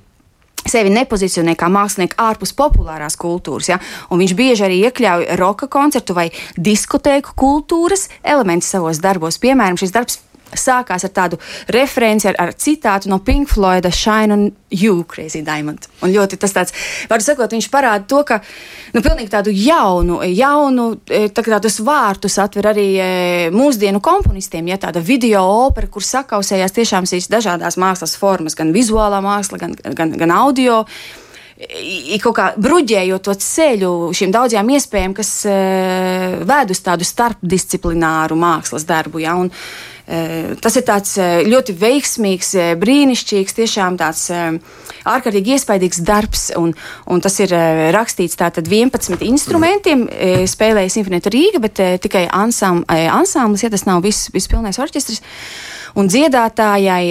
sevi 0.68 0.90
nepozicionē 0.92 1.56
kā 1.56 1.70
mākslinieku 1.72 2.18
ārpus 2.20 2.54
populārās 2.58 3.16
kultūras. 3.16 3.70
Ja? 3.70 3.80
Un 4.12 4.20
viņš 4.20 4.34
bieži 4.36 4.66
arī 4.66 4.82
iekļauj 4.88 5.38
roka 5.40 5.68
koncertu 5.68 6.14
vai 6.14 6.30
diskotēku 6.58 7.36
kultūras 7.38 8.10
elementus 8.24 8.74
savos 8.74 9.00
darbos. 9.00 9.40
Piemēram, 9.40 9.78
šis 9.80 9.94
darbs 9.96 10.20
sākās 10.56 11.06
ar 11.08 11.12
tādu 11.14 11.40
referenci, 11.74 12.30
ar, 12.32 12.38
ar 12.40 12.54
citātu 12.56 13.12
no 13.12 13.20
Pink 13.26 13.50
Floyda 13.52 13.92
Shine 13.94 14.34
on 14.34 14.48
You, 14.72 15.04
Crazy 15.08 15.42
Diamond. 15.48 15.88
Un 16.04 16.14
ļoti 16.14 16.40
tas 16.40 16.56
tāds, 16.56 16.76
var 17.10 17.24
sakot, 17.24 17.54
viņš 17.56 17.70
parāda 17.74 18.08
to, 18.10 18.24
ka, 18.28 18.40
nu, 18.96 19.04
pilnīgi 19.04 19.32
tādu 19.34 19.54
jaunu, 19.54 20.20
jaunu, 20.28 20.90
e, 21.08 21.28
tā, 21.32 21.46
tādus 21.46 21.80
vārtus 21.84 22.40
atver 22.44 22.72
arī 22.74 22.88
e, 22.96 23.12
mūsdienu 23.56 24.02
komponistiem, 24.04 24.68
ja 24.72 24.80
tāda 24.88 25.04
video 25.04 25.46
opera, 25.68 25.90
kur 25.92 26.06
sakausējās 26.06 26.76
tiešām 26.76 27.08
šīs 27.10 27.32
dažādās 27.32 27.80
mākslas 27.80 28.18
formas, 28.20 28.58
gan 28.58 28.76
vizuālā 28.76 29.24
māksla, 29.24 29.62
gan, 29.62 29.78
gan, 29.96 30.14
gan 30.20 30.36
audio 30.36 30.84
kaut 32.22 32.36
kā 32.38 32.48
bruģējot 32.62 33.24
to 33.26 33.34
ceļu 33.42 33.92
šīm 34.14 34.34
daudzajām 34.34 34.70
iespējām, 34.78 35.14
kas 35.18 35.32
uh, 35.50 36.38
ved 36.46 36.74
uz 36.74 36.82
tādu 36.86 37.08
starpdisciplināru 37.08 38.38
mākslas 38.38 38.86
darbu. 38.86 39.24
Ja, 39.24 39.34
un, 39.42 39.50
tas 40.64 40.76
ir 40.80 40.86
tāds 40.88 41.18
eh, 41.20 41.42
ļoti 41.44 41.74
veiksmīgs, 41.76 42.54
eh, 42.56 42.70
brīnišķīgs, 42.80 43.56
tiešām 43.58 43.98
tāds 44.00 44.30
ārkārtīgi 45.08 45.58
iespaidīgs 45.58 46.00
darbs. 46.08 46.46
Un, 46.56 46.72
un 47.12 47.24
tas 47.24 47.36
ir 47.44 47.52
rakstīts 47.96 48.40
tātad 48.40 48.70
11 48.72 49.26
instrumentiem, 49.28 50.06
spēlēja 50.48 50.94
Simfonēta 50.94 51.32
Rīga, 51.34 51.62
bet 51.64 51.82
tikai 52.04 52.28
ansam, 52.32 52.84
ansamblis, 52.88 53.66
ja 53.66 53.72
tas 53.74 53.88
nav 53.88 54.04
viss, 54.06 54.32
viss 54.32 54.52
pilnais 54.52 54.80
orķestris. 54.80 55.22
Un 55.98 56.12
dziedātājai 56.12 57.08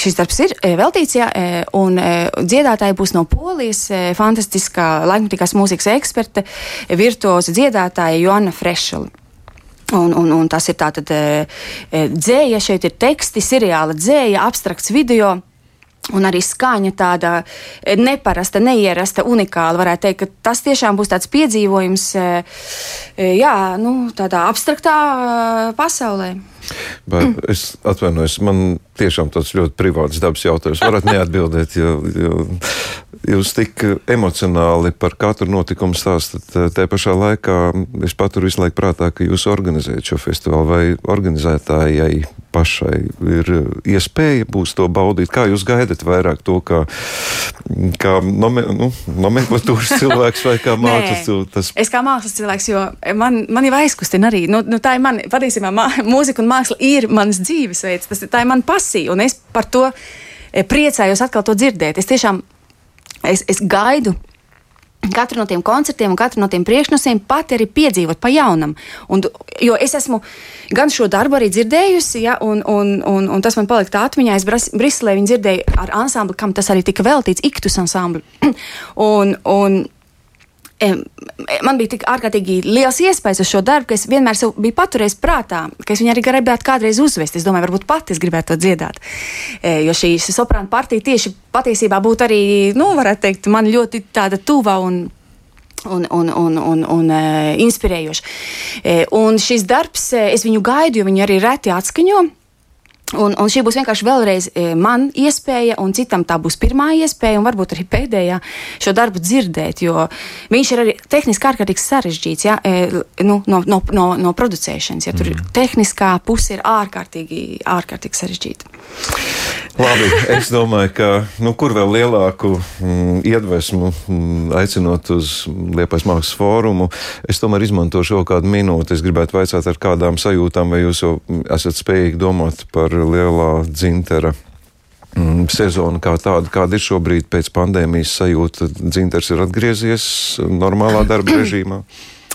šis 0.00 0.16
darbs 0.16 0.38
ir 0.46 0.54
veltīts, 0.78 1.18
ja, 1.18 1.28
un 1.76 1.98
dziedātāja 1.98 2.96
būs 2.96 3.12
no 3.18 3.26
Polijas, 3.28 3.88
fantastiskā 4.16 5.02
laikmatīgās 5.10 5.56
mūzikas 5.58 5.90
eksperte, 5.98 6.46
virtuoza 6.96 7.52
dziedātāja 7.52 8.22
Joanna 8.22 8.54
Frešela. 8.56 9.19
Un, 9.92 10.12
un, 10.14 10.32
un 10.32 10.48
tas 10.48 10.68
ir 10.70 10.76
tātad 10.78 11.10
e, 11.10 11.22
e, 11.90 12.04
dzēja, 12.12 12.60
šeit 12.62 12.86
ir 12.86 12.98
teksti, 13.00 13.42
seriāla 13.42 13.96
dzēja, 13.96 14.44
abstrakts 14.46 14.92
video. 14.94 15.38
Un 16.14 16.26
arī 16.26 16.40
skaņa 16.42 16.92
tāda 16.98 17.32
e, 17.40 17.96
neparasta, 17.98 18.62
neierasta, 18.62 19.26
unikāla. 19.26 19.78
Varētu 19.82 20.06
teikt, 20.06 20.22
ka 20.22 20.50
tas 20.50 20.62
tiešām 20.66 20.98
būs 20.98 21.10
tāds 21.10 21.30
piedzīvojums, 21.30 22.06
jā, 23.18 23.56
nu, 23.82 23.94
tādā 24.16 24.46
abstraktā 24.50 24.94
pasaulē. 25.78 26.32
Bet 27.10 27.40
es 27.50 27.74
atvainojos, 27.86 28.38
man 28.46 28.78
tiešām 29.00 29.32
tas 29.34 29.54
ļoti 29.56 29.76
privāts 29.78 30.20
dabas 30.22 30.44
jautājums. 30.44 30.82
Varat 30.84 31.08
neatbildēt, 31.08 31.76
jo, 31.80 31.96
jo 32.14 32.42
jūs 33.28 33.54
tik 33.56 33.84
emocionāli 34.10 34.92
par 34.96 35.16
katru 35.20 35.48
notikumu 35.50 35.96
stāstat. 35.98 36.46
Tā 36.74 36.86
pašā 36.90 37.14
laikā 37.16 37.58
es 38.06 38.16
paturu 38.18 38.48
visu 38.48 38.62
laiku 38.62 38.78
prātā, 38.80 39.10
ka 39.12 39.26
jūs 39.26 39.48
organizējat 39.50 40.12
šo 40.12 40.20
festivālu 40.20 40.70
vai 40.70 40.84
organizētājai 41.00 42.22
pašai 42.50 42.96
ir 43.30 43.50
iespēja 43.86 44.46
būs 44.50 44.74
to 44.78 44.88
baudīt. 44.90 45.30
Kā 45.32 45.46
jūs 45.50 45.64
gaidat 45.66 46.02
vairāk 46.06 46.42
to, 46.46 46.58
kā, 46.66 46.82
kā 48.00 48.16
nome, 48.24 48.64
nu, 48.74 48.90
nomenklatūras 49.20 49.94
cilvēks 50.02 50.44
vai 50.48 50.56
kā 50.62 50.76
mākslas 50.80 51.24
cilvēks? 51.28 51.72
Es 51.78 51.92
kā 51.92 52.02
mākslas 52.06 52.34
cilvēks, 52.38 52.70
jo 52.72 52.84
man, 53.18 53.44
man 53.52 53.68
jau 53.68 53.76
aizkustina 53.78 54.30
arī. 54.32 54.46
Nu, 54.50 54.62
nu, 54.66 54.80
tā 54.82 54.96
ir 54.98 55.04
man, 55.04 55.22
patiesībā, 55.30 55.70
mūzika 56.06 56.42
un 56.42 56.50
māksla 56.50 56.59
ir 56.78 57.08
mans 57.08 57.40
dzīvesveids, 57.42 58.10
tas, 58.10 58.24
tā 58.30 58.42
ir 58.42 58.50
man 58.50 58.64
pasija, 58.66 59.12
un 59.12 59.24
es 59.24 59.36
par 59.52 59.68
to 59.70 59.86
eh, 59.90 60.64
priecājos 60.64 61.22
atkal 61.24 61.46
to 61.46 61.56
dzirdēt. 61.58 61.98
Es 61.98 62.10
tiešām 62.10 62.42
es, 63.28 63.44
es 63.48 63.60
gaidu 63.60 64.14
katru 65.14 65.40
no 65.40 65.46
tiem 65.46 65.62
koncertiem 65.62 66.12
un 66.12 66.16
katru 66.16 66.42
no 66.42 66.48
tiem 66.52 66.64
priekšnosiem 66.64 67.22
pati 67.28 67.56
arī 67.56 67.66
piedzīvot 67.66 68.20
pa 68.20 68.28
jaunam. 68.32 68.74
Un, 69.08 69.22
jo 69.64 69.76
es 69.80 69.94
esmu 69.96 70.20
gan 70.76 70.92
šo 70.92 71.08
darbu 71.10 71.38
arī 71.38 71.48
dzirdējusi, 71.52 72.24
ja, 72.26 72.36
un, 72.44 72.60
un, 72.68 72.98
un, 73.08 73.30
un 73.32 73.44
tas 73.44 73.56
man 73.58 73.68
palika 73.70 73.96
tā 73.96 74.04
atmiņā. 74.10 74.36
Es 74.36 74.70
Briselē 74.76 75.16
viņu 75.16 75.32
dzirdēju 75.32 75.78
ar 75.80 75.94
ansambli, 76.02 76.36
kam 76.36 76.52
tas 76.56 76.70
arī 76.72 76.84
tika 76.86 77.06
veltīts, 77.06 77.44
Iktus 77.46 77.80
ansambli. 77.80 78.22
un, 79.10 79.34
un, 79.48 79.80
man 81.66 81.78
bija 81.80 81.94
tik 81.94 82.06
ārkārtīgi 82.08 82.60
liels 82.64 83.00
iespējas 83.04 83.42
uz 83.44 83.50
šo 83.50 83.60
darbu, 83.64 83.90
ka 83.90 83.96
es 83.98 84.06
vienmēr 84.10 84.38
biju 84.56 84.76
paturējis 84.76 85.18
prātā, 85.20 85.66
ka 85.84 85.94
es 85.94 86.02
viņu 86.02 86.14
arī 86.14 86.24
gribētu 86.24 86.66
kādreiz 86.66 87.00
uzvest. 87.02 87.36
Es 87.36 87.46
domāju, 87.46 87.68
varbūt 87.68 87.86
pati 87.88 88.14
es 88.14 88.22
gribētu 88.22 88.54
to 88.54 88.60
dziedāt. 88.64 89.00
E, 89.60 89.80
jo 89.86 89.94
šī 89.96 90.14
soprāna 90.24 90.70
partija 90.72 91.04
tieši 91.10 91.34
patiesībā 91.52 92.00
būtu 92.02 92.26
arī, 92.26 92.42
nu, 92.78 92.92
varētu 92.98 93.26
teikt, 93.26 93.50
man 93.52 93.68
ļoti 93.70 94.04
tāda 94.12 94.40
tuva 94.40 94.80
un 94.82 95.06
un, 95.84 96.04
un, 96.10 96.28
un, 96.28 96.56
un, 96.60 96.82
un 96.84 97.06
uh, 97.08 97.54
inspirējoši. 97.56 98.24
Uh, 98.84 99.04
un 99.16 99.38
šis 99.40 99.64
darbs, 99.64 100.10
uh, 100.12 100.26
es 100.28 100.44
viņu 100.44 100.60
gaidu, 100.60 101.00
jo 101.00 101.06
viņi 101.08 101.24
arī 101.24 101.38
reti 101.40 101.72
atskaņo. 101.72 102.18
Un, 103.18 103.34
un 103.34 103.50
šī 103.50 103.64
būs 103.66 103.78
vienkārši 103.80 104.06
vēlreiz 104.06 104.46
e, 104.54 104.64
man 104.78 105.08
iespēja, 105.18 105.78
un 105.82 105.94
citam 105.96 106.22
tā 106.26 106.36
būs 106.42 106.56
pirmā 106.62 106.92
iespēja, 107.00 107.40
un 107.40 107.46
varbūt 107.46 107.74
arī 107.74 107.86
pēdējā 107.90 108.38
šo 108.78 108.94
darbu 108.94 109.22
dzirdēt, 109.22 109.82
jo 109.82 110.06
viņš 110.52 110.70
ir 110.70 110.82
arī 110.84 110.94
tehniski 111.10 111.50
ārkārtīgi 111.50 111.82
sarežģīts 111.82 112.46
ja, 112.46 112.60
e, 112.62 113.02
nu, 113.26 113.40
no, 113.50 113.62
no, 113.66 113.80
no, 113.90 114.06
no 114.14 114.34
producēšanas. 114.38 115.10
Ja, 115.10 115.16
tur 115.16 115.32
mm. 115.32 115.50
tehniskā 115.56 116.12
puse 116.22 116.54
ir 116.54 116.62
ārkārtīgi, 116.66 117.42
ārkārtīgi 117.66 118.22
sarežģīta. 118.22 118.70
Labi, 119.80 120.08
es 120.34 120.50
domāju, 120.52 120.90
ka 120.92 121.08
nu, 121.40 121.52
kur 121.56 121.72
vēl 121.76 121.94
lielāku 121.94 122.52
mm, 122.58 123.22
iedvesmu 123.28 123.88
mm, 123.88 124.50
aicinot 124.60 125.08
uz 125.14 125.32
Liepais 125.48 126.04
mākslas 126.08 126.34
fórumu, 126.36 126.90
es 127.30 127.40
tomēr 127.40 127.64
izmantošu 127.64 128.18
vēl 128.18 128.28
kādu 128.28 128.50
minūti. 128.52 128.96
Es 128.96 129.04
gribētu 129.04 129.38
vaicāt 129.38 129.70
ar 129.70 129.80
kādām 129.80 130.20
sajūtām, 130.20 130.74
vai 130.74 130.82
jūs 130.82 131.02
jau 131.04 131.14
esat 131.48 131.80
spējīgi 131.80 132.20
domāt 132.20 132.66
par 132.74 132.92
lielā 132.92 133.50
dzintera 133.70 134.34
mm, 135.16 135.48
sezona 135.54 136.02
kā 136.02 136.16
tāda, 136.20 136.52
kāda 136.52 136.76
ir 136.76 136.84
šobrīd 136.84 137.30
pēc 137.32 137.52
pandēmijas 137.56 138.16
sajūta. 138.20 138.68
Dzinters 138.80 139.32
ir 139.32 139.44
atgriezies 139.46 140.06
normālā 140.44 141.06
darba 141.08 141.40
režīmā. 141.40 141.84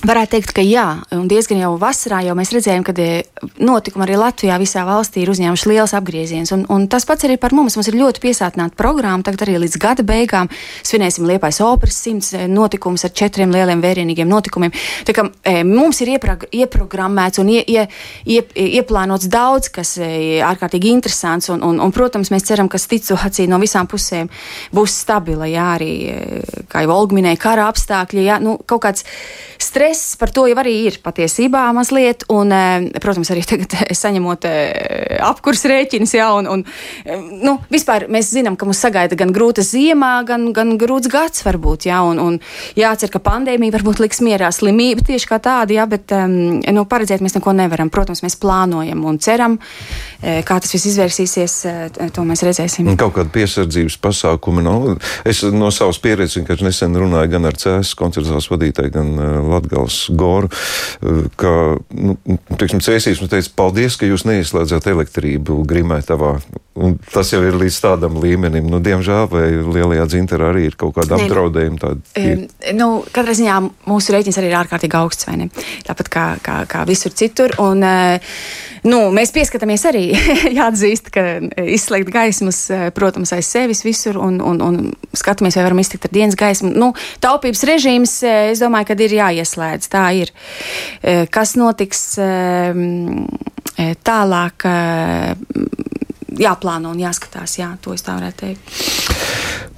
Varētu 0.03 0.35
teikt, 0.35 0.51
ka 0.53 0.61
jā, 0.61 0.83
un 1.15 1.23
diezgan 1.31 1.61
jau 1.61 1.71
vasarā 1.79 2.19
jau 2.25 2.33
mēs 2.37 2.51
redzējām, 2.53 2.83
ka 2.85 2.93
e, 2.99 3.23
notikumi 3.63 4.03
arī 4.03 4.17
Latvijā 4.19 4.57
visā 4.59 4.83
valstī 4.85 5.23
ir 5.23 5.31
uzņēmuši 5.31 5.69
liels 5.71 5.93
apgrieziens. 5.97 6.51
Un, 6.53 6.65
un 6.69 6.85
tas 6.91 7.07
pats 7.07 7.25
arī 7.25 7.37
par 7.41 7.55
mums. 7.55 7.77
Mums 7.77 7.89
ir 7.89 7.97
ļoti 7.97 8.21
piesātināta 8.21 8.75
programma. 8.77 9.23
Tagad 9.25 9.45
arī 9.45 9.55
līdz 9.63 9.79
gada 9.81 10.05
beigām 10.05 10.51
svinēsim 10.85 11.25
Liepais 11.25 11.61
operas 11.63 11.97
simts 12.03 12.33
e, 12.35 12.43
notikumus 12.51 13.07
ar 13.07 13.13
četriem 13.17 13.53
lieliem 13.55 13.81
vērienīgiem 13.81 14.29
notikumiem. 14.29 14.75
Tā 15.07 15.15
kā 15.15 15.25
e, 15.41 15.63
mums 15.65 16.03
ir 16.03 16.11
ieprog 16.17 16.43
ieprogrammēts 16.51 17.41
un 17.41 17.53
ie, 17.55 17.63
ie, 17.63 17.87
ie, 18.27 18.43
ieplānots 18.81 19.31
daudz, 19.31 19.71
kas 19.73 19.95
e, 19.97 20.11
ārkārtīgi 20.45 20.91
interesants. 20.91 21.49
Un, 21.55 21.63
un, 21.65 21.81
un, 21.81 21.95
protams, 21.95 22.33
mēs 22.35 22.45
ceram, 22.51 22.69
ka 22.69 22.81
situācija 22.83 23.49
no 23.49 23.61
visām 23.63 23.89
pusēm 23.89 24.29
būs 24.75 24.99
stabila. 25.01 25.49
Jā, 25.49 25.71
arī, 25.79 25.91
kā 26.69 26.85
jau 26.85 26.93
Olga 26.99 27.17
minēja, 27.17 27.41
kara 27.47 27.71
apstākļi, 27.71 28.29
jā, 28.29 28.39
nu, 28.43 28.59
kaut 28.69 28.85
kāds 28.85 29.07
stress 29.61 29.94
stress 29.95 30.15
par 30.19 30.31
to 30.31 30.45
jau 30.49 30.57
arī 30.59 30.73
ir 30.89 30.99
patiesībā 31.03 31.63
mazliet. 31.75 32.25
Un, 32.29 32.51
eh, 32.51 32.89
protams, 33.01 33.29
arī 33.31 33.43
tagad 33.47 33.73
eh, 33.73 33.93
saņemot 33.95 34.45
eh, 34.49 35.17
apkurs 35.23 35.65
rēķinus, 35.69 36.15
jā, 36.17 36.27
un, 36.35 36.47
un 36.51 36.63
nu, 37.41 37.57
vispār 37.71 38.07
mēs 38.11 38.31
zinām, 38.33 38.57
ka 38.57 38.67
mums 38.67 38.81
sagaida 38.83 39.15
gan 39.15 39.31
grūta 39.35 39.63
ziemā, 39.65 40.25
gan, 40.27 40.51
gan 40.55 40.75
grūts 40.81 41.09
gads 41.11 41.45
varbūt, 41.45 41.87
jā, 41.89 42.01
un, 42.03 42.19
un 42.19 42.39
jācer, 42.77 43.11
ka 43.13 43.21
pandēmija 43.23 43.77
varbūt 43.77 44.01
liks 44.03 44.21
mierā 44.25 44.51
slimība 44.55 45.05
tieši 45.05 45.29
kā 45.29 45.39
tāda, 45.39 45.75
jā, 45.75 45.85
bet 45.89 46.11
nu, 46.11 46.85
paredzēt 46.89 47.23
mēs 47.23 47.37
neko 47.37 47.55
nevaram. 47.55 47.91
Protams, 47.93 48.23
mēs 48.25 48.37
plānojam 48.41 49.05
un 49.07 49.19
ceram, 49.23 49.57
kā 50.21 50.57
tas 50.61 50.73
viss 50.73 50.89
izvērsīsies, 50.91 51.55
to 52.15 52.25
mēs 52.27 52.43
redzēsim. 52.45 52.89
Kaut 52.99 53.15
kāda 53.17 53.31
piesardzības 53.33 53.97
pasākuma 54.03 54.63
nav. 54.65 54.89
Nu, 54.95 54.97
es 55.27 55.41
no 55.55 55.71
savas 55.73 55.99
pieredzes, 56.03 56.43
ka 56.47 56.57
nesen 56.65 56.97
runāju 56.99 57.31
gan 57.35 57.47
ar 57.49 57.57
CS 57.59 57.95
koncertzāles 57.99 58.49
vadītāju, 58.51 58.93
gan 58.95 59.13
Latgales 59.75 60.09
Goru, 60.09 60.49
ka, 61.35 61.77
nu, 61.91 62.17
teiksim, 62.55 62.81
Cēsīs 62.83 63.21
mums 63.21 63.31
teica, 63.31 63.51
paldies, 63.57 63.97
ka 63.99 64.07
jūs 64.07 64.25
neieslēdzat 64.27 64.87
elektrību 64.91 65.63
Grimētavā. 65.67 66.37
Un 66.75 66.97
tas 67.11 67.29
jau 67.31 67.39
ir 67.45 67.55
līdz 67.55 67.77
tādam 67.83 68.17
līmenim. 68.19 68.67
Nu, 68.67 68.81
diemžēl, 68.83 69.29
vai 69.31 69.47
lielajā 69.55 70.07
dzinterā 70.11 70.51
arī 70.51 70.65
ir 70.67 70.75
kaut 70.79 70.97
kāda 70.97 71.15
apdraudējuma. 71.15 71.79
Tāda 71.79 72.25
um, 72.35 72.45
nu, 72.75 72.89
katrā 73.15 73.35
ziņā 73.37 73.59
mūsu 73.87 74.15
rēķins 74.15 74.39
arī 74.41 74.51
ir 74.51 74.59
ārkārtīgi 74.59 74.99
augsts, 74.99 75.27
vai 75.29 75.37
ne? 75.39 75.49
Tāpat 75.87 76.11
kā, 76.11 76.25
kā, 76.43 76.57
kā 76.67 76.83
visur 76.89 77.15
citur. 77.15 77.55
Un, 77.63 77.79
uh, 77.79 78.35
nu, 78.83 78.99
mēs 79.15 79.31
pieskatāmies 79.35 79.87
arī, 79.87 80.03
jāatzīst, 80.59 81.13
ka 81.15 81.25
izslēgt 81.63 82.11
gaismas, 82.11 82.65
protams, 82.97 83.31
aiz 83.37 83.47
sevis 83.55 83.85
visur 83.87 84.19
un, 84.19 84.41
un, 84.43 84.59
un 84.59 84.81
skatāmies, 85.15 85.55
vai 85.55 85.67
varam 85.69 85.79
iztikt 85.79 86.09
ar 86.09 86.15
dienas 86.17 86.35
gaismu. 86.39 86.73
Nu, 86.75 86.91
taupības 87.23 87.63
režīms, 87.71 88.19
es 88.51 88.63
domāju, 88.63 88.91
ka 88.91 88.99
ir 89.07 89.15
jāieslēdz. 89.21 89.64
Tā 89.91 90.05
ir. 90.17 90.31
Kas 91.31 91.55
notiks 91.59 92.07
tālāk? 94.05 94.67
jāplāno 96.39 96.91
un 96.91 96.99
jāskatās. 96.99 97.57
Jā, 97.59 97.71
to 97.81 97.95
es 97.95 98.03
tā 98.05 98.17
varētu 98.17 98.41
teikt. 98.43 98.61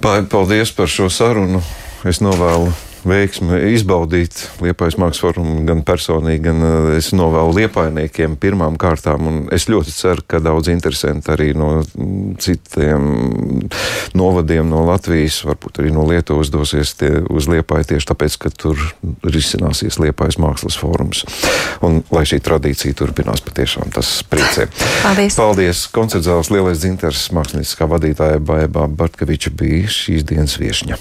Paldies 0.02 0.74
par 0.74 0.90
šo 0.90 1.08
sarunu. 1.12 1.62
Es 2.06 2.22
novēlu 2.22 2.70
veiksmi 3.06 3.58
izbaudīt 3.74 4.44
Liepājas 4.62 4.96
mākslas 4.98 5.22
forumu 5.22 5.62
gan 5.68 5.82
personīgi, 5.86 6.42
gan 6.48 6.62
eh, 6.64 6.90
es 6.98 7.10
novēlu 7.16 7.54
liepainiekiem 7.60 8.36
pirmām 8.40 8.78
kārtām. 8.80 9.26
Un 9.28 9.40
es 9.54 9.68
ļoti 9.70 9.94
ceru, 9.94 10.24
ka 10.26 10.40
daudz 10.42 10.70
interesanti 10.72 11.32
arī 11.34 11.50
no 11.58 11.82
citiem 12.40 13.68
novadiem 14.18 14.68
no 14.70 14.84
Latvijas, 14.88 15.40
varbūt 15.46 15.82
arī 15.82 15.92
no 15.94 16.06
Lietuvas 16.08 16.52
dosies 16.54 16.94
tie, 16.98 17.10
uz 17.28 17.48
Liepāju 17.50 17.92
tieši 17.92 18.10
tāpēc, 18.12 18.38
ka 18.44 18.52
tur 18.54 18.80
risināsies 19.26 20.00
Liepājas 20.02 20.40
mākslas 20.42 20.78
forums. 20.80 21.24
Un 21.84 22.02
lai 22.14 22.24
šī 22.28 22.40
tradīcija 22.44 22.96
turpinās, 22.98 23.44
patiešām 23.44 23.92
tas 23.94 24.22
priecē. 24.30 24.68
Paldies! 25.02 25.38
Paldies! 25.38 25.84
Koncertzāles 25.94 26.52
lielais 26.54 26.80
dzinters 26.80 27.28
mākslinieckā 27.36 27.88
vadītāja 27.90 28.40
Baibā 28.40 28.86
Bartkeviča 28.88 29.52
bija 29.58 29.90
šīs 29.92 30.24
dienas 30.28 30.56
viešņa. 30.60 30.96